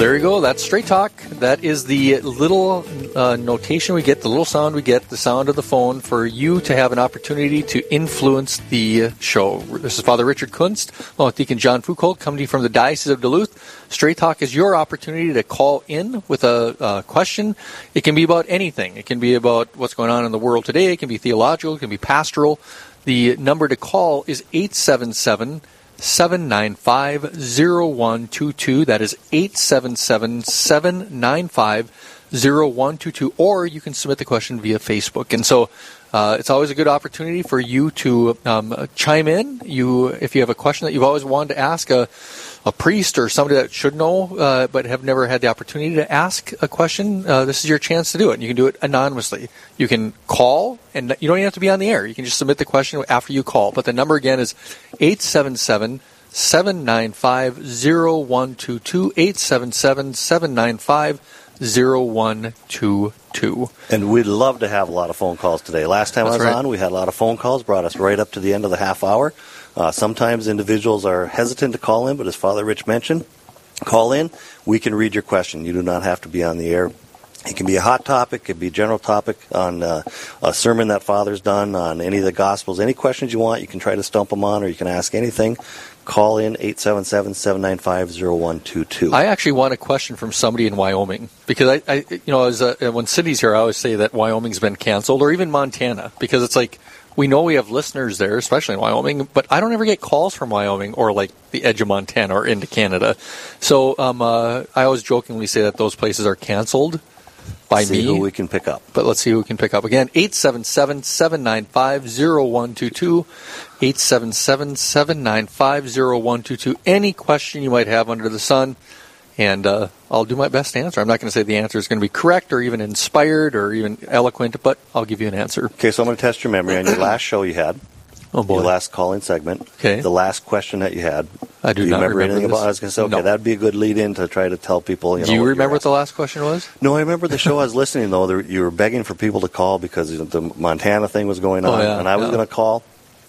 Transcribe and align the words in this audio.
There 0.00 0.16
you 0.16 0.22
go. 0.22 0.40
That's 0.40 0.64
straight 0.64 0.86
talk. 0.86 1.14
That 1.24 1.62
is 1.62 1.84
the 1.84 2.22
little 2.22 2.86
uh, 3.14 3.36
notation 3.36 3.94
we 3.94 4.02
get, 4.02 4.22
the 4.22 4.30
little 4.30 4.46
sound 4.46 4.74
we 4.74 4.80
get, 4.80 5.10
the 5.10 5.16
sound 5.18 5.50
of 5.50 5.56
the 5.56 5.62
phone 5.62 6.00
for 6.00 6.24
you 6.24 6.62
to 6.62 6.74
have 6.74 6.92
an 6.92 6.98
opportunity 6.98 7.62
to 7.64 7.92
influence 7.92 8.56
the 8.70 9.10
show. 9.20 9.58
This 9.58 9.98
is 9.98 10.00
Father 10.02 10.24
Richard 10.24 10.52
Kunst, 10.52 10.90
along 11.18 11.28
with 11.28 11.36
Deacon 11.36 11.58
John 11.58 11.82
Foucault, 11.82 12.14
coming 12.14 12.38
to 12.38 12.44
you 12.44 12.48
from 12.48 12.62
the 12.62 12.70
Diocese 12.70 13.12
of 13.12 13.20
Duluth. 13.20 13.92
Straight 13.92 14.16
talk 14.16 14.40
is 14.40 14.54
your 14.54 14.74
opportunity 14.74 15.34
to 15.34 15.42
call 15.42 15.84
in 15.86 16.22
with 16.28 16.44
a, 16.44 16.74
a 16.80 17.02
question. 17.02 17.54
It 17.92 18.00
can 18.02 18.14
be 18.14 18.22
about 18.22 18.46
anything. 18.48 18.96
It 18.96 19.04
can 19.04 19.20
be 19.20 19.34
about 19.34 19.76
what's 19.76 19.92
going 19.92 20.08
on 20.08 20.24
in 20.24 20.32
the 20.32 20.38
world 20.38 20.64
today. 20.64 20.94
It 20.94 20.96
can 20.96 21.10
be 21.10 21.18
theological. 21.18 21.76
It 21.76 21.80
can 21.80 21.90
be 21.90 21.98
pastoral. 21.98 22.58
The 23.04 23.36
number 23.36 23.68
to 23.68 23.76
call 23.76 24.24
is 24.26 24.44
877- 24.54 25.60
795 26.00 27.22
0122. 27.36 28.84
That 28.84 29.02
is 29.02 29.16
877 29.32 30.42
795 30.42 31.90
0122. 32.32 33.34
Or 33.36 33.66
you 33.66 33.80
can 33.80 33.94
submit 33.94 34.18
the 34.18 34.24
question 34.24 34.60
via 34.60 34.78
Facebook. 34.78 35.32
And 35.32 35.44
so 35.44 35.70
uh, 36.12 36.36
it's 36.38 36.50
always 36.50 36.70
a 36.70 36.74
good 36.74 36.88
opportunity 36.88 37.42
for 37.42 37.60
you 37.60 37.90
to 37.92 38.36
um, 38.44 38.88
chime 38.94 39.28
in. 39.28 39.60
You, 39.64 40.08
if 40.08 40.34
you 40.34 40.40
have 40.40 40.50
a 40.50 40.54
question 40.54 40.86
that 40.86 40.92
you've 40.92 41.02
always 41.02 41.24
wanted 41.24 41.54
to 41.54 41.60
ask 41.60 41.90
a, 41.90 42.08
a 42.64 42.72
priest 42.72 43.18
or 43.18 43.28
somebody 43.28 43.54
that 43.54 43.72
should 43.72 43.94
know 43.94 44.36
uh, 44.36 44.66
but 44.66 44.84
have 44.84 45.02
never 45.02 45.26
had 45.26 45.40
the 45.40 45.46
opportunity 45.46 45.94
to 45.94 46.12
ask 46.12 46.52
a 46.60 46.68
question, 46.68 47.26
uh, 47.26 47.44
this 47.44 47.64
is 47.64 47.70
your 47.70 47.78
chance 47.78 48.12
to 48.12 48.18
do 48.18 48.30
it. 48.30 48.34
And 48.34 48.42
you 48.42 48.48
can 48.48 48.56
do 48.56 48.66
it 48.66 48.76
anonymously. 48.82 49.48
You 49.78 49.88
can 49.88 50.12
call, 50.26 50.78
and 50.92 51.16
you 51.20 51.28
don't 51.28 51.38
even 51.38 51.44
have 51.44 51.54
to 51.54 51.60
be 51.60 51.70
on 51.70 51.78
the 51.78 51.88
air. 51.88 52.06
You 52.06 52.14
can 52.14 52.24
just 52.24 52.38
submit 52.38 52.58
the 52.58 52.64
question 52.64 53.02
after 53.08 53.32
you 53.32 53.42
call. 53.42 53.72
But 53.72 53.86
the 53.86 53.92
number 53.92 54.14
again 54.14 54.40
is 54.40 54.54
877 55.00 56.00
795 56.28 57.56
0122. 57.56 59.12
877 59.16 60.12
795 60.12 61.20
0122. 61.60 63.70
And 63.90 64.10
we'd 64.10 64.26
love 64.26 64.60
to 64.60 64.68
have 64.68 64.88
a 64.88 64.92
lot 64.92 65.10
of 65.10 65.16
phone 65.16 65.36
calls 65.36 65.60
today. 65.60 65.86
Last 65.86 66.14
time 66.14 66.24
That's 66.24 66.36
I 66.36 66.38
was 66.38 66.46
right. 66.46 66.56
on, 66.56 66.68
we 66.68 66.78
had 66.78 66.90
a 66.90 66.94
lot 66.94 67.08
of 67.08 67.14
phone 67.14 67.36
calls, 67.36 67.62
brought 67.62 67.84
us 67.84 67.96
right 67.96 68.18
up 68.18 68.32
to 68.32 68.40
the 68.40 68.54
end 68.54 68.64
of 68.64 68.70
the 68.70 68.78
half 68.78 69.04
hour. 69.04 69.34
Uh, 69.76 69.90
sometimes 69.90 70.48
individuals 70.48 71.04
are 71.04 71.26
hesitant 71.26 71.72
to 71.72 71.78
call 71.78 72.08
in, 72.08 72.16
but 72.16 72.26
as 72.26 72.34
Father 72.34 72.64
Rich 72.64 72.86
mentioned, 72.86 73.24
call 73.84 74.12
in. 74.12 74.30
We 74.66 74.78
can 74.78 74.94
read 74.94 75.14
your 75.14 75.22
question. 75.22 75.64
You 75.64 75.72
do 75.72 75.82
not 75.82 76.02
have 76.02 76.20
to 76.22 76.28
be 76.28 76.42
on 76.42 76.58
the 76.58 76.68
air. 76.68 76.90
It 77.46 77.56
can 77.56 77.64
be 77.64 77.76
a 77.76 77.80
hot 77.80 78.04
topic, 78.04 78.42
it 78.42 78.44
can 78.44 78.58
be 78.58 78.66
a 78.66 78.70
general 78.70 78.98
topic 78.98 79.38
on 79.50 79.82
uh, 79.82 80.02
a 80.42 80.52
sermon 80.52 80.88
that 80.88 81.02
Father's 81.02 81.40
done, 81.40 81.74
on 81.74 82.02
any 82.02 82.18
of 82.18 82.24
the 82.24 82.32
Gospels. 82.32 82.78
Any 82.78 82.92
questions 82.92 83.32
you 83.32 83.38
want, 83.38 83.62
you 83.62 83.66
can 83.66 83.80
try 83.80 83.94
to 83.94 84.02
stump 84.02 84.28
them 84.28 84.44
on, 84.44 84.62
or 84.62 84.68
you 84.68 84.74
can 84.74 84.86
ask 84.86 85.14
anything. 85.14 85.56
Call 86.04 86.36
in 86.36 86.56
877 86.60 87.32
795 87.32 88.10
0122. 88.10 89.14
I 89.14 89.24
actually 89.24 89.52
want 89.52 89.72
a 89.72 89.78
question 89.78 90.16
from 90.16 90.32
somebody 90.32 90.66
in 90.66 90.76
Wyoming 90.76 91.30
because 91.46 91.80
I, 91.88 91.92
I 91.92 92.04
you 92.10 92.20
know, 92.26 92.44
as 92.44 92.60
a, 92.60 92.92
when 92.92 93.06
Cindy's 93.06 93.40
here, 93.40 93.54
I 93.54 93.60
always 93.60 93.78
say 93.78 93.96
that 93.96 94.12
Wyoming's 94.12 94.58
been 94.58 94.76
canceled, 94.76 95.22
or 95.22 95.32
even 95.32 95.50
Montana, 95.50 96.12
because 96.20 96.42
it's 96.42 96.56
like 96.56 96.78
we 97.16 97.26
know 97.26 97.42
we 97.42 97.54
have 97.54 97.70
listeners 97.70 98.18
there, 98.18 98.38
especially 98.38 98.74
in 98.74 98.80
Wyoming, 98.80 99.28
but 99.32 99.46
I 99.50 99.60
don't 99.60 99.72
ever 99.72 99.84
get 99.84 100.00
calls 100.00 100.34
from 100.34 100.50
Wyoming 100.50 100.94
or 100.94 101.12
like 101.12 101.30
the 101.50 101.64
edge 101.64 101.80
of 101.80 101.88
Montana 101.88 102.34
or 102.34 102.46
into 102.46 102.66
Canada. 102.66 103.16
So 103.60 103.96
um, 103.98 104.22
uh, 104.22 104.64
I 104.74 104.84
always 104.84 105.02
jokingly 105.02 105.46
say 105.46 105.62
that 105.62 105.76
those 105.76 105.94
places 105.94 106.26
are 106.26 106.36
canceled 106.36 107.00
by 107.68 107.84
See 107.84 107.98
me. 107.98 108.04
who 108.04 108.20
we 108.20 108.30
can 108.32 108.48
pick 108.48 108.66
up. 108.68 108.82
But 108.92 109.04
let's 109.06 109.20
see 109.20 109.30
who 109.30 109.38
we 109.38 109.44
can 109.44 109.56
pick 109.56 109.74
up. 109.74 109.84
Again, 109.84 110.10
877 110.14 111.02
795 111.04 112.02
0122. 112.04 113.26
877 113.80 114.76
795 114.76 115.84
0122. 115.84 116.76
Any 116.84 117.12
question 117.12 117.62
you 117.62 117.70
might 117.70 117.86
have 117.86 118.10
under 118.10 118.28
the 118.28 118.38
sun, 118.38 118.76
and 119.38 119.66
uh, 119.66 119.88
I'll 120.10 120.24
do 120.24 120.36
my 120.36 120.48
best 120.48 120.72
to 120.74 120.80
answer. 120.80 121.00
I'm 121.00 121.08
not 121.08 121.20
going 121.20 121.28
to 121.28 121.32
say 121.32 121.42
the 121.42 121.56
answer 121.56 121.78
is 121.78 121.88
going 121.88 121.98
to 121.98 122.04
be 122.04 122.08
correct 122.08 122.52
or 122.52 122.60
even 122.60 122.80
inspired 122.80 123.54
or 123.54 123.72
even 123.72 123.98
eloquent, 124.08 124.62
but 124.62 124.78
I'll 124.94 125.04
give 125.04 125.20
you 125.20 125.28
an 125.28 125.34
answer. 125.34 125.66
Okay, 125.66 125.90
so 125.90 126.02
I'm 126.02 126.06
going 126.06 126.16
to 126.16 126.20
test 126.20 126.44
your 126.44 126.50
memory 126.50 126.76
on 126.76 126.86
your 126.86 126.96
last 126.98 127.22
show 127.22 127.42
you 127.42 127.54
had. 127.54 127.78
Oh, 128.32 128.44
boy. 128.44 128.58
Your 128.58 128.66
last 128.66 128.92
call-in 128.92 129.22
segment. 129.22 129.62
Okay. 129.80 130.02
The 130.02 130.08
last 130.08 130.46
question 130.46 130.78
that 130.80 130.92
you 130.92 131.00
had. 131.00 131.26
I 131.64 131.72
do 131.72 131.82
you 131.82 131.90
not 131.90 131.96
remember, 131.96 132.16
remember 132.18 132.20
anything 132.20 132.42
this. 132.42 132.50
about? 132.52 132.62
it? 132.62 132.64
I 132.64 132.68
was 132.68 132.78
going 132.78 132.88
to 132.88 132.92
say, 132.94 133.02
okay, 133.02 133.10
No. 133.16 133.22
that'd 133.22 133.42
be 133.42 133.54
a 133.54 133.56
good 133.56 133.74
lead-in 133.74 134.14
to 134.14 134.28
try 134.28 134.48
to 134.48 134.56
tell 134.56 134.80
people. 134.80 135.18
You 135.18 135.22
know, 135.24 135.26
do 135.26 135.32
you 135.34 135.40
what 135.40 135.46
remember 135.48 135.72
what 135.72 135.82
the 135.82 135.90
last 135.90 136.12
question 136.14 136.44
was? 136.44 136.68
No, 136.80 136.94
I 136.94 137.00
remember 137.00 137.26
the 137.26 137.38
show 137.38 137.58
I 137.58 137.64
was 137.64 137.74
listening 137.74 138.10
though. 138.10 138.28
There, 138.28 138.40
you 138.40 138.60
were 138.62 138.70
begging 138.70 139.02
for 139.02 139.14
people 139.16 139.40
to 139.40 139.48
call 139.48 139.80
because 139.80 140.16
the 140.16 140.40
Montana 140.56 141.08
thing 141.08 141.26
was 141.26 141.40
going 141.40 141.64
Oh, 141.64 141.72
on, 141.72 141.80
yeah, 141.80 141.98
and 141.98 142.08
I 142.08 142.14
was 142.18 142.28
yeah. 142.28 142.34
going 142.36 142.46
to 142.46 142.54
call 142.54 142.84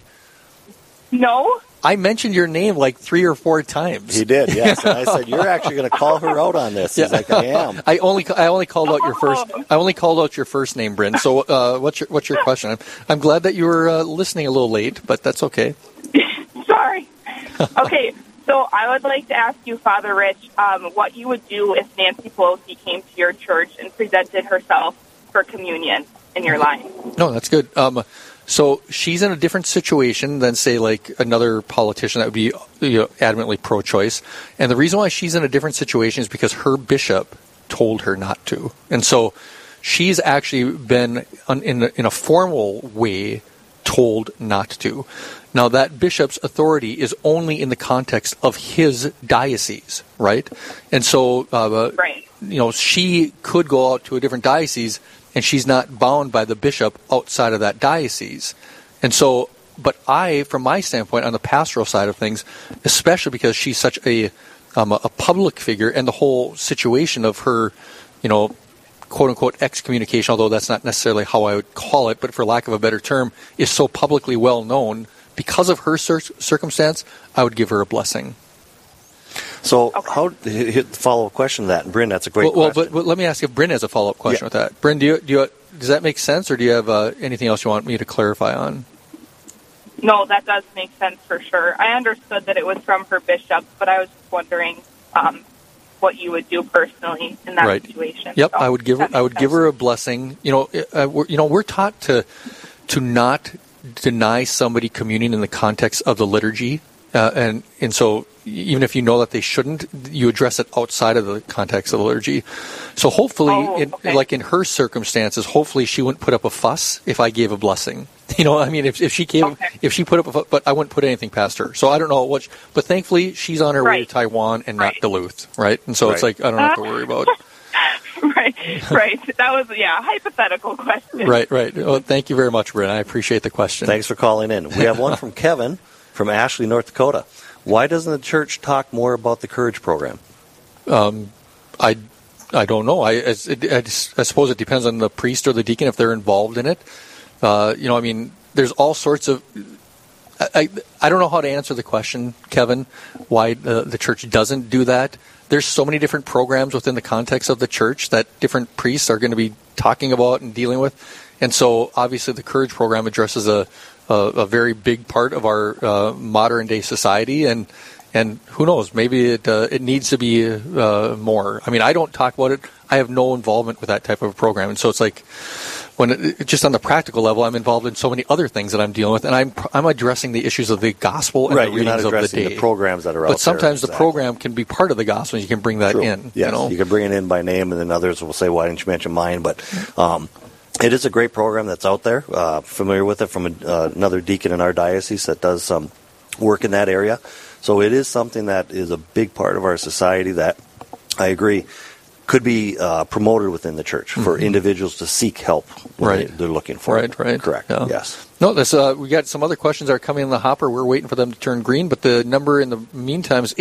No. 1.11 1.59
I 1.83 1.95
mentioned 1.95 2.35
your 2.35 2.47
name 2.47 2.75
like 2.75 2.97
three 2.97 3.25
or 3.25 3.35
four 3.35 3.63
times. 3.63 4.15
He 4.15 4.25
did, 4.25 4.53
yes. 4.53 4.83
And 4.83 4.97
I 4.97 5.03
said, 5.03 5.27
"You're 5.27 5.47
actually 5.47 5.75
going 5.75 5.89
to 5.89 5.95
call 5.95 6.19
her 6.19 6.39
out 6.39 6.55
on 6.55 6.73
this." 6.73 6.95
He's 6.95 7.11
like, 7.11 7.29
"I 7.29 7.45
am." 7.45 7.81
I 7.87 7.99
only 7.99 8.27
I 8.27 8.47
only 8.47 8.65
called 8.65 8.89
out 8.89 9.01
your 9.03 9.15
first 9.15 9.45
I 9.69 9.75
only 9.75 9.93
called 9.93 10.19
out 10.19 10.35
your 10.35 10.45
first 10.45 10.75
name, 10.75 10.95
Bryn. 10.95 11.17
So 11.17 11.41
uh, 11.41 11.77
what's 11.79 11.99
your 11.99 12.07
what's 12.09 12.29
your 12.29 12.41
question? 12.43 12.71
I'm, 12.71 12.79
I'm 13.09 13.19
glad 13.19 13.43
that 13.43 13.55
you 13.55 13.65
were 13.65 13.89
uh, 13.89 14.03
listening 14.03 14.47
a 14.47 14.51
little 14.51 14.71
late, 14.71 15.01
but 15.05 15.23
that's 15.23 15.43
okay. 15.43 15.75
Sorry. 16.65 17.07
okay, 17.77 18.13
so 18.45 18.67
I 18.71 18.89
would 18.91 19.03
like 19.03 19.27
to 19.27 19.35
ask 19.35 19.57
you, 19.65 19.77
Father 19.77 20.15
Rich, 20.15 20.49
um, 20.57 20.85
what 20.93 21.15
you 21.15 21.27
would 21.27 21.47
do 21.47 21.75
if 21.75 21.97
Nancy 21.97 22.29
Pelosi 22.29 22.77
came 22.83 23.01
to 23.01 23.17
your 23.17 23.33
church 23.33 23.71
and 23.79 23.95
presented 23.95 24.45
herself 24.45 24.95
for 25.31 25.43
communion 25.43 26.05
in 26.35 26.43
your 26.43 26.57
line. 26.57 26.89
No, 27.17 27.31
that's 27.31 27.49
good. 27.49 27.67
Um, 27.75 28.03
so 28.47 28.81
she's 28.89 29.21
in 29.21 29.31
a 29.31 29.35
different 29.35 29.65
situation 29.67 30.39
than, 30.39 30.55
say, 30.55 30.79
like 30.79 31.11
another 31.19 31.61
politician 31.61 32.19
that 32.19 32.27
would 32.27 32.33
be 32.33 32.53
you 32.79 32.99
know, 32.99 33.07
adamantly 33.19 33.61
pro-choice. 33.61 34.21
And 34.57 34.71
the 34.71 34.77
reason 34.77 34.97
why 34.99 35.09
she's 35.09 35.35
in 35.35 35.43
a 35.43 35.49
different 35.49 35.75
situation 35.75 36.21
is 36.21 36.29
because 36.29 36.53
her 36.53 36.77
bishop 36.77 37.35
told 37.67 38.03
her 38.03 38.15
not 38.15 38.43
to. 38.47 38.71
And 38.89 39.03
so 39.03 39.33
she's 39.81 40.21
actually 40.21 40.71
been 40.77 41.25
in, 41.49 41.83
a, 41.83 41.91
in 41.95 42.05
a 42.05 42.11
formal 42.11 42.89
way 42.93 43.41
told 43.83 44.31
not 44.39 44.69
to. 44.69 45.05
Now, 45.53 45.67
that 45.69 45.99
bishop's 45.99 46.39
authority 46.41 46.93
is 46.93 47.13
only 47.25 47.61
in 47.61 47.67
the 47.67 47.75
context 47.75 48.35
of 48.41 48.55
his 48.55 49.11
diocese, 49.25 50.03
right? 50.17 50.47
And 50.91 51.03
so, 51.03 51.47
uh, 51.51 51.91
Right. 51.95 52.27
you 52.41 52.59
know, 52.59 52.71
she 52.71 53.33
could 53.41 53.67
go 53.67 53.93
out 53.93 54.05
to 54.05 54.15
a 54.15 54.19
different 54.19 54.43
diocese 54.43 54.99
and 55.37 55.45
she's 55.45 55.67
not 55.67 55.99
bound 55.99 56.31
by 56.31 56.45
the 56.45 56.55
bishop 56.55 56.97
outside 57.11 57.53
of 57.53 57.59
that 57.59 57.79
diocese. 57.79 58.55
And 59.03 59.13
so, 59.13 59.51
but 59.77 59.95
I, 60.07 60.41
from 60.41 60.63
my 60.63 60.81
standpoint, 60.81 61.25
on 61.25 61.31
the 61.31 61.37
pastoral 61.37 61.85
side 61.85 62.09
of 62.09 62.15
things, 62.15 62.43
especially 62.83 63.29
because 63.29 63.55
she's 63.55 63.77
such 63.77 63.99
a, 64.03 64.31
um, 64.75 64.91
a 64.91 65.11
public 65.15 65.59
figure 65.59 65.89
and 65.89 66.07
the 66.07 66.13
whole 66.13 66.55
situation 66.55 67.23
of 67.23 67.41
her, 67.41 67.71
you 68.23 68.29
know, 68.29 68.55
quote 69.09 69.29
unquote 69.29 69.61
excommunication, 69.61 70.31
although 70.31 70.49
that's 70.49 70.69
not 70.69 70.83
necessarily 70.83 71.23
how 71.23 71.43
I 71.43 71.53
would 71.53 71.75
call 71.75 72.09
it, 72.09 72.19
but 72.19 72.33
for 72.33 72.43
lack 72.43 72.67
of 72.67 72.73
a 72.73 72.79
better 72.79 72.99
term, 72.99 73.31
is 73.59 73.69
so 73.69 73.87
publicly 73.87 74.35
well 74.35 74.63
known. 74.63 75.05
Because 75.35 75.69
of 75.69 75.81
her 75.81 75.99
cir- 75.99 76.19
circumstance, 76.19 77.05
I 77.35 77.43
would 77.43 77.55
give 77.55 77.69
her 77.69 77.79
a 77.79 77.85
blessing. 77.85 78.33
So, 79.67 79.91
Okay. 79.95 80.11
how 80.13 80.29
hit 80.29 80.73
hit 80.73 80.91
the 80.91 80.97
follow 80.97 81.27
up 81.27 81.33
question 81.33 81.65
to 81.65 81.69
that? 81.69 81.83
And 81.85 81.93
Bryn, 81.93 82.09
that's 82.09 82.27
a 82.27 82.29
great 82.29 82.45
well, 82.45 82.53
well, 82.55 82.71
but, 82.73 82.91
but 82.91 83.05
let 83.05 83.17
me 83.17 83.25
ask 83.25 83.43
if 83.43 83.53
Bryn 83.53 83.69
has 83.69 83.83
a 83.83 83.87
follow 83.87 84.09
up 84.11 84.17
question 84.17 84.43
Yeah. 84.43 84.45
with 84.45 84.53
that. 84.53 84.81
Bryn, 84.81 84.99
do 84.99 85.05
you, 85.05 85.17
do 85.19 85.33
you, 85.33 85.47
does 85.77 85.89
that 85.89 86.03
make 86.03 86.17
sense, 86.17 86.49
or 86.49 86.57
do 86.57 86.63
you 86.63 86.71
have 86.71 86.89
uh, 86.89 87.11
anything 87.19 87.47
else 87.47 87.63
you 87.63 87.69
want 87.69 87.85
me 87.85 87.97
to 87.97 88.05
clarify 88.05 88.53
on? 88.53 88.85
No, 90.01 90.25
that 90.25 90.45
does 90.45 90.63
make 90.75 90.91
sense 90.99 91.17
for 91.27 91.41
sure. 91.41 91.75
I 91.79 91.95
understood 91.97 92.45
that 92.45 92.57
it 92.57 92.65
was 92.65 92.77
from 92.79 93.05
her 93.05 93.19
bishop, 93.19 93.65
but 93.79 93.89
I 93.89 93.99
was 93.99 94.09
just 94.09 94.31
wondering 94.31 94.81
um, 95.13 95.43
what 95.99 96.17
you 96.17 96.31
would 96.31 96.47
do 96.49 96.63
personally 96.63 97.37
in 97.47 97.55
that 97.55 97.65
Right. 97.65 97.85
situation. 97.85 98.33
Yep, 98.35 98.51
So 98.51 98.57
I 98.57 98.69
would 98.69 98.85
give 98.85 98.99
her, 98.99 99.05
I 99.05 99.07
makes 99.07 99.21
would 99.23 99.35
give 99.37 99.51
her 99.51 99.65
a 99.65 99.73
blessing. 99.73 100.37
You 100.43 100.51
know, 100.51 100.69
uh, 100.93 101.07
we're, 101.09 101.25
you 101.27 101.37
know, 101.37 101.45
we're 101.45 101.63
taught 101.63 101.99
to 102.01 102.25
to 102.87 103.01
not 103.01 103.53
deny 103.95 104.43
somebody 104.43 104.87
communion 104.87 105.33
in 105.33 105.41
the 105.41 105.47
context 105.47 106.03
of 106.05 106.17
the 106.17 106.27
liturgy, 106.27 106.79
uh, 107.13 107.31
and 107.35 107.63
and 107.81 107.93
so 107.93 108.25
even 108.45 108.81
if 108.83 108.95
you 108.95 109.01
know 109.01 109.19
that 109.19 109.31
they 109.31 109.41
shouldn't, 109.41 109.85
you 110.09 110.29
address 110.29 110.57
it 110.59 110.67
outside 110.77 111.17
of 111.17 111.25
the 111.25 111.41
context 111.41 111.91
of 111.93 111.99
the 111.99 112.05
liturgy. 112.05 112.43
So 112.95 113.09
hopefully, 113.09 113.53
Oh, 113.53 113.77
in, 113.77 113.93
okay. 113.93 114.13
like 114.13 114.31
in 114.31 114.39
her 114.39 114.63
circumstances, 114.63 115.45
hopefully 115.45 115.85
she 115.85 116.01
wouldn't 116.01 116.21
put 116.21 116.33
up 116.33 116.45
a 116.45 116.49
fuss 116.49 117.01
if 117.05 117.19
I 117.19 117.29
gave 117.29 117.51
a 117.51 117.57
blessing. 117.57 118.07
You 118.37 118.43
know, 118.43 118.59
I 118.59 118.69
mean, 118.69 118.85
if, 118.85 119.01
if 119.01 119.13
she 119.13 119.25
gave, 119.25 119.45
Okay. 119.45 119.79
if 119.81 119.93
she 119.93 120.03
put 120.03 120.19
up 120.19 120.27
a 120.27 120.31
fuss, 120.33 120.45
but 120.49 120.67
I 120.67 120.73
wouldn't 120.73 120.91
put 120.91 121.03
anything 121.05 121.29
past 121.29 121.57
her. 121.59 121.73
So 121.73 121.87
I 121.89 121.97
don't 121.97 122.09
know 122.09 122.23
what, 122.23 122.43
she- 122.43 122.49
but 122.73 122.83
thankfully 122.83 123.33
she's 123.33 123.61
on 123.61 123.73
her 123.73 123.83
way 123.83 123.99
to 123.99 124.05
Taiwan 124.05 124.63
and 124.67 124.77
not 124.77 124.83
Right. 124.83 125.01
Duluth, 125.01 125.57
right? 125.57 125.79
And 125.87 125.95
so 125.97 126.11
it's 126.11 126.21
like 126.23 126.43
I 126.43 126.51
don't 126.51 126.59
have 126.59 126.75
to 126.75 126.81
worry 126.81 127.03
about. 127.09 127.27
right, 128.21 128.53
right. 128.91 129.37
That 129.37 129.51
was 129.53 129.67
yeah, 129.77 130.01
hypothetical 130.01 130.75
question. 130.77 131.27
Right, 131.27 131.49
right. 131.49 131.73
Well, 131.75 131.99
thank 131.99 132.29
you 132.29 132.35
very 132.35 132.51
much, 132.51 132.73
Bryn. 132.73 132.89
I 132.89 132.97
appreciate 132.99 133.43
the 133.43 133.49
question. 133.49 133.87
Thanks 133.87 134.07
for 134.07 134.15
calling 134.15 134.51
in. 134.51 134.69
We 134.69 134.83
have 134.85 134.99
one 134.99 135.15
from 135.17 135.31
Kevin 135.31 135.79
from 136.17 136.29
Ashley, 136.29 136.65
North 136.65 136.87
Dakota. 136.87 137.25
Why 137.63 137.87
doesn't 137.87 138.11
the 138.11 138.19
church 138.19 138.59
talk 138.59 138.91
more 138.91 139.13
about 139.13 139.41
the 139.41 139.47
Courage 139.47 139.81
program? 139.81 140.19
I, 141.79 141.97
I 142.53 142.65
don't 142.65 142.85
know. 142.85 143.01
I, 143.01 143.11
I, 143.11 143.29
I 143.29 144.23
suppose 144.23 144.49
it 144.49 144.57
depends 144.57 144.85
on 144.85 144.97
the 144.97 145.09
priest 145.09 145.47
or 145.47 145.53
the 145.53 145.63
deacon 145.63 145.87
if 145.87 145.95
they're 145.95 146.13
involved 146.13 146.57
in 146.57 146.65
it. 146.65 146.79
Uh, 147.41 147.75
you 147.77 147.87
know, 147.87 147.97
I 147.97 148.01
mean, 148.01 148.31
there's 148.53 148.71
all 148.73 148.93
sorts 148.93 149.27
of. 149.27 149.43
I, 150.39 150.47
I, 150.55 150.69
I 151.01 151.09
don't 151.09 151.19
know 151.19 151.29
how 151.29 151.41
to 151.41 151.49
answer 151.49 151.73
the 151.73 151.83
question, 151.83 152.33
Kevin, 152.49 152.85
why 153.27 153.53
the, 153.53 153.83
the 153.83 153.97
church 153.97 154.29
doesn't 154.29 154.69
do 154.69 154.85
that. 154.85 155.17
There's 155.49 155.65
so 155.65 155.85
many 155.85 155.99
different 155.99 156.25
programs 156.25 156.73
within 156.73 156.95
the 156.95 157.01
context 157.01 157.49
of 157.49 157.59
the 157.59 157.67
church 157.67 158.09
that 158.09 158.39
different 158.39 158.75
priests 158.75 159.09
are 159.09 159.17
going 159.17 159.31
to 159.31 159.37
be 159.37 159.53
talking 159.75 160.11
about 160.11 160.41
and 160.41 160.53
dealing 160.53 160.79
with. 160.79 160.95
And 161.39 161.53
so, 161.53 161.91
obviously, 161.95 162.33
the 162.33 162.43
Courage 162.43 162.71
program 162.71 163.05
addresses 163.07 163.47
a, 163.47 163.67
a, 164.09 164.13
a 164.13 164.45
very 164.45 164.73
big 164.73 165.07
part 165.07 165.33
of 165.33 165.45
our 165.45 165.83
uh, 165.83 166.13
modern 166.13 166.67
day 166.67 166.81
society. 166.81 167.45
And 167.45 167.67
and 168.13 168.39
who 168.47 168.65
knows? 168.65 168.93
Maybe 168.93 169.31
it 169.31 169.47
uh, 169.47 169.67
it 169.71 169.81
needs 169.81 170.09
to 170.09 170.17
be 170.17 170.49
uh, 170.49 171.15
more. 171.17 171.61
I 171.65 171.69
mean, 171.71 171.81
I 171.81 171.93
don't 171.93 172.11
talk 172.13 172.33
about 172.33 172.51
it. 172.51 172.61
I 172.89 172.97
have 172.97 173.09
no 173.09 173.35
involvement 173.35 173.81
with 173.81 173.89
that 173.89 174.03
type 174.03 174.21
of 174.21 174.35
program, 174.37 174.69
and 174.69 174.79
so 174.79 174.89
it's 174.89 175.01
like 175.01 175.23
when 175.97 176.11
it, 176.11 176.47
just 176.47 176.63
on 176.63 176.71
the 176.71 176.79
practical 176.79 177.23
level, 177.23 177.43
I'm 177.43 177.55
involved 177.55 177.85
in 177.85 177.95
so 177.95 178.09
many 178.09 178.23
other 178.29 178.47
things 178.47 178.71
that 178.71 178.79
I'm 178.79 178.93
dealing 178.93 179.13
with, 179.13 179.25
and 179.25 179.35
I'm 179.35 179.53
I'm 179.73 179.85
addressing 179.85 180.31
the 180.31 180.45
issues 180.45 180.69
of 180.69 180.79
the 180.79 180.93
gospel 180.93 181.47
and 181.47 181.57
right, 181.57 181.69
the 181.69 181.75
you're 181.75 181.83
not 181.83 182.01
readings 182.01 182.13
of 182.13 182.31
the 182.31 182.37
day. 182.37 182.47
the 182.53 182.59
programs 182.59 183.03
that 183.03 183.15
are 183.15 183.25
out 183.25 183.31
but 183.31 183.39
sometimes 183.39 183.81
there. 183.81 183.91
the 183.91 183.97
program 183.97 184.35
can 184.35 184.53
be 184.53 184.63
part 184.63 184.91
of 184.91 184.97
the 184.97 185.05
gospel. 185.05 185.37
and 185.37 185.43
You 185.43 185.47
can 185.47 185.59
bring 185.59 185.79
that 185.79 185.91
True. 185.91 186.03
in. 186.03 186.31
Yes, 186.33 186.45
you 186.47 186.51
know, 186.51 186.69
can 186.69 186.87
bring 186.87 187.05
it 187.05 187.11
in 187.11 187.27
by 187.27 187.41
name, 187.41 187.71
and 187.71 187.81
then 187.81 187.91
others 187.91 188.21
will 188.21 188.33
say, 188.33 188.47
"Why 188.47 188.67
didn't 188.67 188.85
you 188.85 188.89
mention 188.89 189.11
mine?" 189.11 189.41
But 189.41 189.61
um, 189.97 190.29
it 190.83 190.93
is 190.93 191.05
a 191.05 191.09
great 191.09 191.33
program 191.33 191.65
that's 191.65 191.85
out 191.85 192.03
there. 192.03 192.23
Uh, 192.31 192.61
familiar 192.61 193.03
with 193.05 193.21
it 193.21 193.27
from 193.27 193.47
a, 193.47 193.65
uh, 193.65 193.91
another 193.95 194.21
deacon 194.21 194.51
in 194.51 194.61
our 194.61 194.73
diocese 194.73 195.25
that 195.25 195.41
does 195.41 195.63
some 195.63 195.91
work 196.39 196.63
in 196.63 196.71
that 196.71 196.89
area. 196.89 197.19
So 197.61 197.81
it 197.81 197.93
is 197.93 198.07
something 198.07 198.45
that 198.47 198.71
is 198.71 198.91
a 198.91 198.97
big 198.97 199.33
part 199.33 199.57
of 199.57 199.65
our 199.65 199.77
society 199.77 200.33
that 200.33 200.57
I 201.17 201.27
agree 201.27 201.65
could 202.27 202.43
be 202.43 202.77
uh, 202.77 203.05
promoted 203.05 203.49
within 203.49 203.77
the 203.77 203.83
church 203.85 204.11
for 204.11 204.37
individuals 204.37 204.97
to 204.97 205.07
seek 205.07 205.37
help 205.39 205.65
when 205.97 206.09
Right. 206.09 206.27
they, 206.27 206.33
they're 206.35 206.47
looking 206.49 206.77
for 206.77 206.95
Right, 206.95 207.05
it. 207.05 207.17
right. 207.17 207.39
Correct. 207.41 207.69
Yeah. 207.69 207.87
Yes. 207.89 208.27
No, 208.41 208.53
that's, 208.53 208.73
uh, 208.73 208.93
we 208.97 209.07
got 209.07 209.27
some 209.27 209.43
other 209.43 209.55
questions 209.55 209.87
that 209.87 209.93
are 209.93 209.99
coming 209.99 210.23
in 210.23 210.29
the 210.29 210.39
hopper. 210.39 210.69
We're 210.69 210.83
waiting 210.85 211.07
for 211.07 211.15
them 211.15 211.31
to 211.31 211.39
turn 211.39 211.61
green, 211.61 211.87
but 211.87 212.01
the 212.01 212.25
number 212.25 212.59
in 212.59 212.69
the 212.69 212.85
meantime 212.93 213.45
is 213.45 213.55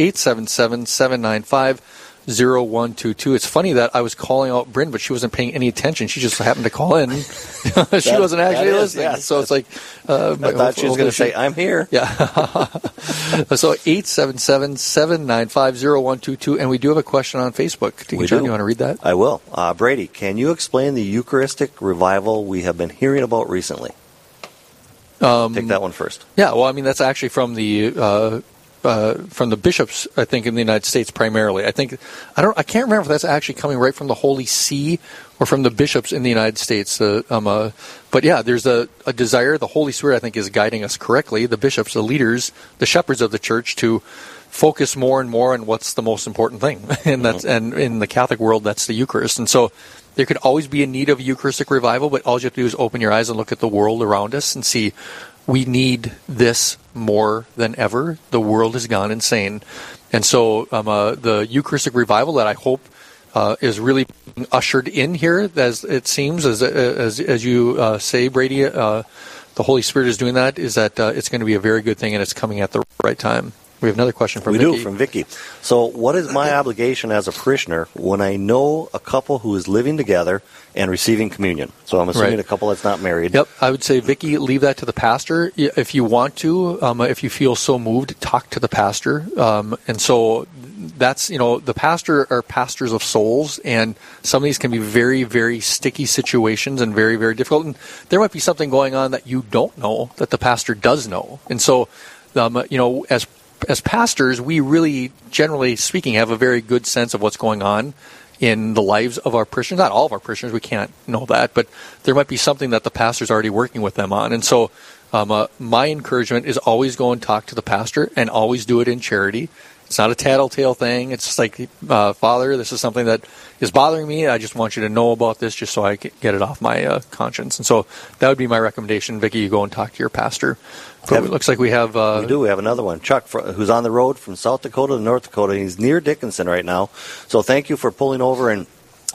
877-795-0122. 2.27 3.35
It's 3.35 3.47
funny 3.47 3.73
that 3.75 3.95
I 3.95 4.01
was 4.01 4.15
calling 4.15 4.51
out 4.51 4.73
Bryn, 4.73 4.91
but 4.91 5.01
she 5.01 5.13
wasn't 5.13 5.33
paying 5.33 5.55
any 5.55 5.69
attention. 5.69 6.09
She 6.09 6.21
just 6.21 6.39
happened 6.39 6.65
to 6.65 6.71
call 6.71 6.97
in. 6.97 7.11
she 7.11 7.23
wasn't 7.23 8.41
actually 8.41 8.67
that 8.67 8.67
is, 8.67 8.97
listening. 8.97 9.05
yes. 9.05 9.25
So 9.25 9.41
it's 9.41 9.51
like... 9.51 9.67
Uh, 10.09 10.37
I 10.43 10.53
thought 10.53 10.77
she 10.77 10.87
was 10.87 10.97
going 10.97 11.09
to 11.09 11.17
say, 11.17 11.35
"I'm 11.35 11.55
here." 11.55 11.89
Yeah. 11.97 12.07
so 13.55 13.75
877-795-0122, 13.75 16.61
and 16.61 16.69
we 16.69 16.79
do 16.79 16.89
have 16.89 16.99
a 16.99 17.03
question 17.03 17.41
on 17.41 17.53
Facebook. 17.53 18.07
John, 18.27 18.41
do. 18.41 18.45
you 18.45 18.51
want 18.51 18.61
to 18.61 18.65
read 18.65 18.79
that? 18.79 18.99
I 19.03 19.15
will. 19.15 19.41
Uh, 19.53 19.73
Brady, 19.73 20.09
can 20.09 20.37
you 20.37 20.51
explain 20.51 20.95
the 20.95 21.03
Eucharistic 21.03 21.81
revival 21.81 22.45
we 22.45 22.63
have 22.63 22.77
been 22.77 22.91
hearing 22.91 23.23
about 23.23 23.49
recently? 23.49 23.93
Um, 25.21 25.55
Take 25.55 25.69
that 25.69 25.81
one 25.81 25.93
first. 25.93 26.25
Yeah, 26.37 26.53
well, 26.53 26.65
I 26.65 26.73
mean 26.73 26.85
that's 26.85 27.01
actually 27.01 27.31
from 27.31 27.55
the 27.55 27.95
uh, 27.97 28.41
uh, 28.87 29.15
from 29.29 29.51
the 29.51 29.57
bishops, 29.57 30.07
I 30.17 30.25
think, 30.25 30.47
in 30.47 30.55
the 30.55 30.61
United 30.61 30.85
States 30.85 31.11
primarily. 31.11 31.67
I 31.67 31.73
think 31.73 31.99
I 32.37 32.43
don't, 32.43 32.57
I 32.57 32.63
can't 32.63 32.85
remember 32.85 33.03
if 33.03 33.09
that's 33.09 33.25
actually 33.25 33.57
coming 33.57 33.79
right 33.79 33.95
from 33.95 34.07
the 34.07 34.15
Holy 34.15 34.47
See 34.47 35.01
or 35.39 35.47
from 35.47 35.63
the 35.63 35.71
bishops 35.71 36.13
in 36.13 36.23
the 36.23 36.31
United 36.31 36.57
States. 36.57 37.01
Uh, 37.01 37.23
um, 37.29 37.47
uh, 37.47 37.73
but 38.11 38.25
yeah, 38.25 38.43
there's 38.43 38.65
a, 38.65 38.89
a 39.05 39.13
desire. 39.13 39.59
The 39.59 39.67
Holy 39.67 39.93
Spirit, 39.93 40.17
I 40.17 40.19
think, 40.21 40.37
is 40.37 40.49
guiding 40.49 40.85
us 40.85 40.97
correctly. 40.97 41.47
The 41.47 41.57
bishops, 41.57 41.93
the 41.93 42.03
leaders, 42.03 42.53
the 42.79 42.87
shepherds 42.87 43.21
of 43.21 43.33
the 43.33 43.39
church, 43.39 43.77
to 43.77 44.01
focus 44.49 44.97
more 44.97 45.21
and 45.21 45.29
more 45.29 45.53
on 45.53 45.67
what's 45.67 45.93
the 45.95 46.03
most 46.03 46.27
important 46.27 46.61
thing, 46.61 46.87
and 47.05 47.25
that's 47.25 47.45
and 47.45 47.75
in 47.75 47.99
the 47.99 48.07
Catholic 48.07 48.41
world, 48.41 48.65
that's 48.65 48.87
the 48.87 48.95
Eucharist. 48.95 49.39
And 49.39 49.49
so 49.49 49.73
there 50.15 50.25
could 50.25 50.39
always 50.39 50.67
be 50.67 50.83
a 50.83 50.87
need 50.87 51.11
of 51.11 51.21
Eucharistic 51.21 51.71
revival, 51.71 52.09
but 52.09 52.23
all 52.23 52.39
you 52.39 52.45
have 52.45 52.55
to 52.55 52.63
do 52.63 52.67
is 52.67 52.77
open 52.79 53.01
your 53.01 53.13
eyes 53.13 53.29
and 53.29 53.37
look 53.37 53.53
at 53.53 53.59
the 53.59 53.69
world 53.69 54.03
around 54.03 54.35
us 54.35 54.55
and 54.55 54.65
see 54.65 54.93
we 55.47 55.65
need 55.65 56.13
this 56.29 56.77
more 56.95 57.47
than 57.57 57.79
ever. 57.79 58.19
The 58.31 58.41
world 58.41 58.75
has 58.75 58.87
gone 58.87 59.11
insane, 59.11 59.63
and 60.13 60.25
so 60.25 60.69
um, 60.73 60.89
uh, 60.89 61.15
the 61.15 61.47
Eucharistic 61.49 61.95
revival 61.95 62.35
that 62.35 62.47
I 62.47 62.55
hope 62.55 62.81
uh, 63.35 63.57
is 63.61 63.79
really 63.79 64.07
ushered 64.51 64.89
in 64.89 65.15
here, 65.15 65.51
as 65.57 65.85
it 65.85 66.07
seems, 66.09 66.47
as 66.47 66.63
as, 66.63 67.21
as 67.21 67.45
you 67.45 67.77
uh, 67.79 67.99
say, 67.99 68.29
Brady. 68.29 68.65
Uh, 68.65 69.03
the 69.55 69.63
Holy 69.63 69.83
Spirit 69.83 70.09
is 70.09 70.17
doing 70.17 70.35
that. 70.35 70.59
Is 70.59 70.75
that 70.75 70.99
uh, 71.01 71.13
it's 71.15 71.29
going 71.29 71.41
to 71.41 71.47
be 71.47 71.55
a 71.55 71.61
very 71.61 71.83
good 71.83 71.99
thing, 71.99 72.15
and 72.15 72.23
it's 72.23 72.33
coming 72.33 72.61
at 72.61 72.73
the 72.73 72.83
right 73.03 73.19
time. 73.19 73.53
We 73.81 73.89
have 73.89 73.97
another 73.97 74.13
question 74.13 74.41
from 74.41 74.53
we 74.53 74.59
Vicky. 74.59 74.77
do 74.79 74.83
from 74.83 74.97
Vicky. 74.97 75.27
So, 75.61 75.85
what 75.85 76.17
is 76.17 76.33
my 76.33 76.55
obligation 76.55 77.13
as 77.13 77.29
a 77.29 77.33
parishioner 77.33 77.89
when 77.95 78.21
I 78.23 78.37
know 78.37 78.89
a 78.95 78.99
couple 78.99 79.41
who 79.41 79.55
is 79.55 79.69
living 79.69 79.99
together 79.99 80.43
and 80.75 80.91
receiving 80.91 81.29
communion? 81.29 81.73
So, 81.85 82.01
I'm 82.01 82.09
assuming 82.09 82.31
Right. 82.31 82.41
a 82.41 82.45
couple 82.45 82.69
that's 82.69 82.85
not 82.85 83.03
married. 83.03 83.35
Yep, 83.35 83.49
I 83.61 83.71
would 83.71 83.85
say, 83.85 84.01
Vicky, 84.01 84.39
leave 84.39 84.63
that 84.63 84.79
to 84.79 84.87
the 84.87 84.95
pastor. 84.95 85.53
If 85.57 85.95
you 85.95 86.05
want 86.05 86.37
to, 86.37 86.83
um, 86.83 87.01
if 87.03 87.23
you 87.23 87.29
feel 87.29 87.55
so 87.55 87.79
moved, 87.79 88.19
talk 88.21 88.49
to 88.51 88.61
the 88.61 88.69
pastor. 88.69 89.27
Um, 89.37 89.77
and 89.87 90.01
so 90.01 90.47
that's, 90.97 91.29
you 91.29 91.39
know, 91.39 91.59
the 91.59 91.75
pastor 91.75 92.27
are 92.31 92.41
pastors 92.43 92.93
of 92.93 93.03
souls, 93.03 93.59
and 93.59 93.95
some 94.23 94.43
of 94.43 94.45
these 94.45 94.59
can 94.59 94.71
be 94.71 94.79
very, 94.79 95.23
very 95.23 95.61
sticky 95.61 96.07
situations 96.07 96.81
and 96.81 96.95
very, 96.95 97.17
very 97.17 97.35
difficult. 97.35 97.67
And 97.67 97.77
there 98.09 98.21
might 98.21 98.33
be 98.33 98.41
something 98.41 98.71
going 98.71 98.95
on 98.95 99.11
that 99.11 99.27
you 99.27 99.45
don't 99.51 99.77
know 99.77 100.11
that 100.17 100.31
the 100.31 100.39
pastor 100.39 100.75
does 100.75 101.07
know. 101.07 101.41
And 101.51 101.61
so, 101.61 101.89
um, 102.35 102.63
you 102.71 102.79
know, 102.79 103.05
as 103.11 103.27
as 103.69 103.81
pastors, 103.81 104.41
we 104.41 104.61
really, 104.61 105.13
generally 105.31 105.77
speaking, 105.77 106.15
have 106.15 106.31
a 106.31 106.37
very 106.37 106.61
good 106.61 106.87
sense 106.87 107.15
of 107.15 107.23
what's 107.23 107.37
going 107.37 107.63
on 107.63 107.95
in 108.39 108.75
the 108.75 108.83
lives 108.83 109.19
of 109.19 109.35
our 109.35 109.45
parishioners. 109.45 109.79
Not 109.79 109.93
all 109.93 110.07
of 110.07 110.13
our 110.13 110.21
parishioners, 110.21 110.53
we 110.53 110.61
can't 110.61 110.91
know 111.07 111.27
that, 111.27 111.55
but 111.55 111.67
there 112.05 112.15
might 112.15 112.29
be 112.29 112.37
something 112.37 112.71
that 112.71 112.85
the 112.85 112.91
pastor's 112.91 113.31
already 113.31 113.51
working 113.51 113.83
with 113.83 113.95
them 113.95 114.13
on. 114.13 114.33
And 114.33 114.45
so, 114.45 114.71
um, 115.13 115.31
uh, 115.31 115.47
my 115.59 115.89
encouragement 115.89 116.47
is 116.47 116.59
always 116.59 116.97
go 116.97 117.13
and 117.13 117.23
talk 117.23 117.47
to 117.47 117.55
the 117.55 117.63
pastor 117.63 118.11
and 118.17 118.29
always 118.29 118.67
do 118.67 118.81
it 118.81 118.89
in 118.89 119.01
charity. 119.01 119.49
It's 119.87 119.99
not 119.99 120.11
a 120.11 120.17
tattletale 120.17 120.75
thing. 120.75 121.13
It's 121.13 121.27
just 121.27 121.39
like, 121.39 121.69
uh, 121.89 122.13
Father, 122.13 122.57
this 122.57 122.73
is 122.73 122.81
something 122.81 123.07
that 123.07 123.25
is 123.61 123.71
bothering 123.71 124.09
me. 124.09 124.27
I 124.27 124.37
just 124.39 124.57
want 124.57 124.77
you 124.77 124.83
to 124.83 124.89
know 124.89 125.13
about 125.13 125.39
this 125.39 125.55
just 125.55 125.73
so 125.73 125.85
I 125.85 125.95
get 125.95 126.35
it 126.35 126.43
off 126.43 126.61
my 126.61 126.85
uh, 126.85 127.01
conscience. 127.13 127.59
And 127.59 127.65
so 127.65 127.87
that 128.19 128.29
would 128.29 128.37
be 128.37 128.49
my 128.49 128.59
recommendation, 128.59 129.21
Vicki. 129.21 129.39
You 129.39 129.49
go 129.49 129.63
and 129.63 129.71
talk 129.71 129.93
to 129.93 129.99
your 130.01 130.09
pastor. 130.09 130.59
Have- 131.09 131.25
it 131.25 131.31
looks 131.31 131.49
like 131.49 131.59
we 131.59 131.71
have. 131.71 131.97
Uh, 131.97 132.19
We 132.23 132.27
do. 132.27 132.41
We 132.41 132.49
have 132.49 132.59
another 132.59 132.83
one. 132.83 133.01
Chuck, 133.01 133.27
fr- 133.27 133.41
who's 133.41 133.71
on 133.71 133.83
the 133.83 133.91
road 133.91 134.19
from 134.19 134.37
South 134.37 134.63
Dakota 134.63 134.95
to 134.97 135.01
North 135.01 135.25
Dakota. 135.25 135.55
He's 135.57 135.79
near 135.79 136.01
Dickinson 136.01 136.49
right 136.49 136.65
now. 136.65 136.91
So 137.29 137.43
thank 137.43 137.71
you 137.71 137.77
for 137.77 137.91
pulling 137.91 138.21
over 138.23 138.51
and 138.51 138.67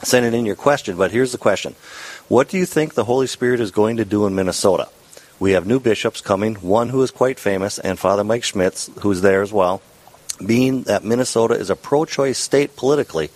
sending 0.02 0.34
in 0.34 0.46
your 0.46 0.56
question. 0.56 0.96
But 0.96 1.10
here's 1.10 1.32
the 1.32 1.38
question 1.38 1.74
What 2.28 2.48
do 2.48 2.56
you 2.58 2.66
think 2.66 2.94
the 2.94 3.04
Holy 3.04 3.26
Spirit 3.26 3.60
is 3.60 3.70
going 3.70 3.96
to 3.98 4.04
do 4.04 4.26
in 4.26 4.34
Minnesota? 4.34 4.88
We 5.38 5.52
have 5.52 5.66
new 5.66 5.80
bishops 5.80 6.20
coming, 6.20 6.54
one 6.56 6.90
who 6.90 7.02
is 7.02 7.10
quite 7.10 7.40
famous, 7.40 7.78
and 7.78 7.98
Father 7.98 8.22
Mike 8.22 8.44
Schmitz, 8.44 8.88
who's 9.00 9.22
there 9.22 9.42
as 9.42 9.52
well. 9.52 9.82
Being 10.44 10.84
that 10.84 11.04
Minnesota 11.04 11.54
is 11.54 11.68
a 11.68 11.76
pro 11.76 12.04
choice 12.04 12.38
state 12.38 12.76
politically, 12.76 13.30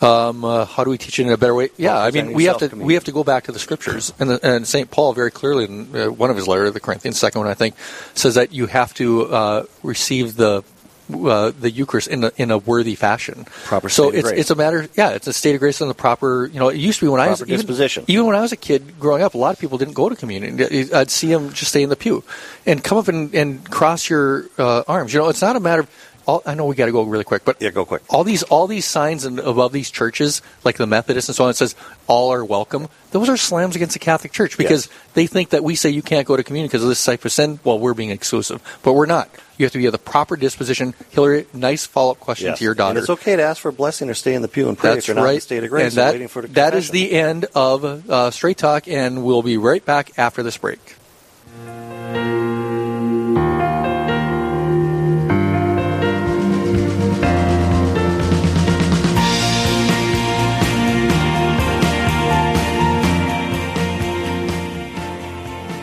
Um, 0.00 0.44
uh, 0.44 0.66
how 0.66 0.84
do 0.84 0.90
we 0.90 0.98
teach 0.98 1.18
it 1.18 1.26
in 1.26 1.32
a 1.32 1.38
better 1.38 1.54
way? 1.54 1.70
Yeah, 1.78 1.96
I 1.98 2.10
mean, 2.10 2.34
we 2.34 2.44
have 2.44 2.58
to 2.58 2.68
we 2.68 2.94
have 2.94 3.04
to 3.04 3.12
go 3.12 3.24
back 3.24 3.44
to 3.44 3.52
the 3.52 3.58
scriptures, 3.58 4.12
and, 4.18 4.28
the, 4.28 4.46
and 4.46 4.66
Saint 4.66 4.90
Paul 4.90 5.14
very 5.14 5.30
clearly 5.30 5.64
in 5.64 5.96
uh, 5.96 6.10
one 6.10 6.28
of 6.28 6.36
his 6.36 6.46
letters, 6.46 6.74
the 6.74 6.80
Corinthians, 6.80 7.18
second 7.18 7.40
one 7.40 7.48
I 7.48 7.54
think, 7.54 7.76
says 8.14 8.34
that 8.34 8.52
you 8.52 8.66
have 8.66 8.92
to 8.94 9.24
uh, 9.24 9.64
receive 9.82 10.36
the 10.36 10.64
uh, 11.12 11.52
the 11.58 11.70
Eucharist 11.70 12.08
in 12.08 12.24
a, 12.24 12.32
in 12.36 12.50
a 12.50 12.58
worthy 12.58 12.94
fashion. 12.94 13.44
Proper 13.64 13.88
So 13.88 14.08
of 14.08 14.14
it's 14.14 14.30
it's 14.30 14.50
a 14.50 14.54
matter, 14.54 14.88
yeah, 14.94 15.10
it's 15.10 15.26
a 15.26 15.32
state 15.32 15.54
of 15.54 15.60
grace 15.60 15.80
and 15.80 15.90
the 15.90 15.94
proper. 15.94 16.46
You 16.46 16.58
know, 16.60 16.68
it 16.68 16.76
used 16.78 17.00
to 17.00 17.06
be 17.06 17.10
when 17.10 17.20
I 17.20 17.28
was 17.28 17.38
Proper 17.40 17.52
even, 17.52 17.60
disposition. 17.66 18.04
even 18.08 18.26
when 18.26 18.36
I 18.36 18.40
was 18.40 18.52
a 18.52 18.56
kid 18.56 18.98
growing 18.98 19.22
up, 19.22 19.34
a 19.34 19.38
lot 19.38 19.52
of 19.54 19.58
people 19.60 19.78
didn't 19.78 19.94
go 19.94 20.08
to 20.08 20.16
communion. 20.16 20.60
I'd 20.94 21.10
see 21.10 21.28
them 21.28 21.52
just 21.52 21.70
stay 21.70 21.82
in 21.82 21.88
the 21.88 21.96
pew 21.96 22.24
and 22.66 22.82
come 22.82 22.98
up 22.98 23.08
and, 23.08 23.34
and 23.34 23.68
cross 23.70 24.08
your 24.10 24.46
uh, 24.58 24.82
arms. 24.88 25.12
You 25.14 25.20
know, 25.20 25.28
it's 25.28 25.42
not 25.42 25.56
a 25.56 25.60
matter 25.60 25.82
of. 25.82 25.90
All, 26.28 26.42
I 26.44 26.54
know 26.56 26.66
we 26.66 26.74
got 26.74 26.86
to 26.86 26.90
go 26.92 27.04
really 27.04 27.22
quick, 27.22 27.44
but 27.44 27.62
Yeah, 27.62 27.70
go 27.70 27.84
quick. 27.84 28.02
all 28.08 28.24
these 28.24 28.42
all 28.42 28.66
these 28.66 28.84
signs 28.84 29.24
in, 29.24 29.38
above 29.38 29.70
these 29.70 29.92
churches, 29.92 30.42
like 30.64 30.76
the 30.76 30.84
Methodist 30.84 31.28
and 31.28 31.36
so 31.36 31.44
on, 31.44 31.50
it 31.50 31.56
says 31.56 31.76
all 32.08 32.32
are 32.32 32.44
welcome. 32.44 32.88
Those 33.12 33.28
are 33.28 33.36
slams 33.36 33.76
against 33.76 33.92
the 33.92 34.00
Catholic 34.00 34.32
Church 34.32 34.58
because 34.58 34.88
they 35.14 35.28
think 35.28 35.50
that 35.50 35.62
we 35.62 35.76
say 35.76 35.90
you 35.90 36.02
can't 36.02 36.26
go 36.26 36.36
to 36.36 36.42
communion 36.42 36.66
because 36.66 36.82
of 36.82 36.88
this 36.88 37.04
type 37.04 37.24
of 37.24 37.30
sin. 37.30 37.60
Well, 37.62 37.78
we're 37.78 37.94
being 37.94 38.10
exclusive, 38.10 38.60
but 38.82 38.94
we're 38.94 39.06
not. 39.06 39.30
You 39.58 39.64
have 39.64 39.72
to 39.72 39.78
be 39.78 39.86
of 39.86 39.92
the 39.92 39.98
proper 39.98 40.36
disposition. 40.36 40.94
Hillary, 41.10 41.46
nice 41.54 41.86
follow 41.86 42.12
up 42.12 42.20
question 42.20 42.48
Yes. 42.48 42.58
to 42.58 42.64
your 42.64 42.74
daughter. 42.74 42.90
And 42.90 42.98
it's 42.98 43.10
okay 43.10 43.36
to 43.36 43.42
ask 43.42 43.60
for 43.62 43.68
a 43.68 43.72
blessing 43.72 44.10
or 44.10 44.14
stay 44.14 44.34
in 44.34 44.42
the 44.42 44.48
pew 44.48 44.68
and 44.68 44.76
pray 44.76 44.90
That's 44.94 45.04
if 45.04 45.08
you're 45.08 45.16
not 45.16 45.28
in 45.28 45.34
the 45.36 45.40
state 45.40 45.64
of 45.64 45.70
grace 45.70 45.84
and 45.84 45.92
that, 45.94 46.12
waiting 46.12 46.28
for 46.28 46.42
the 46.42 46.48
that 46.48 46.74
is 46.74 46.90
the 46.90 47.12
end 47.12 47.46
of 47.54 48.10
uh, 48.10 48.30
Straight 48.30 48.58
Talk, 48.58 48.88
and 48.88 49.24
we'll 49.24 49.42
be 49.42 49.56
right 49.56 49.84
back 49.84 50.18
after 50.18 50.42
this 50.42 50.56
break. 50.58 50.95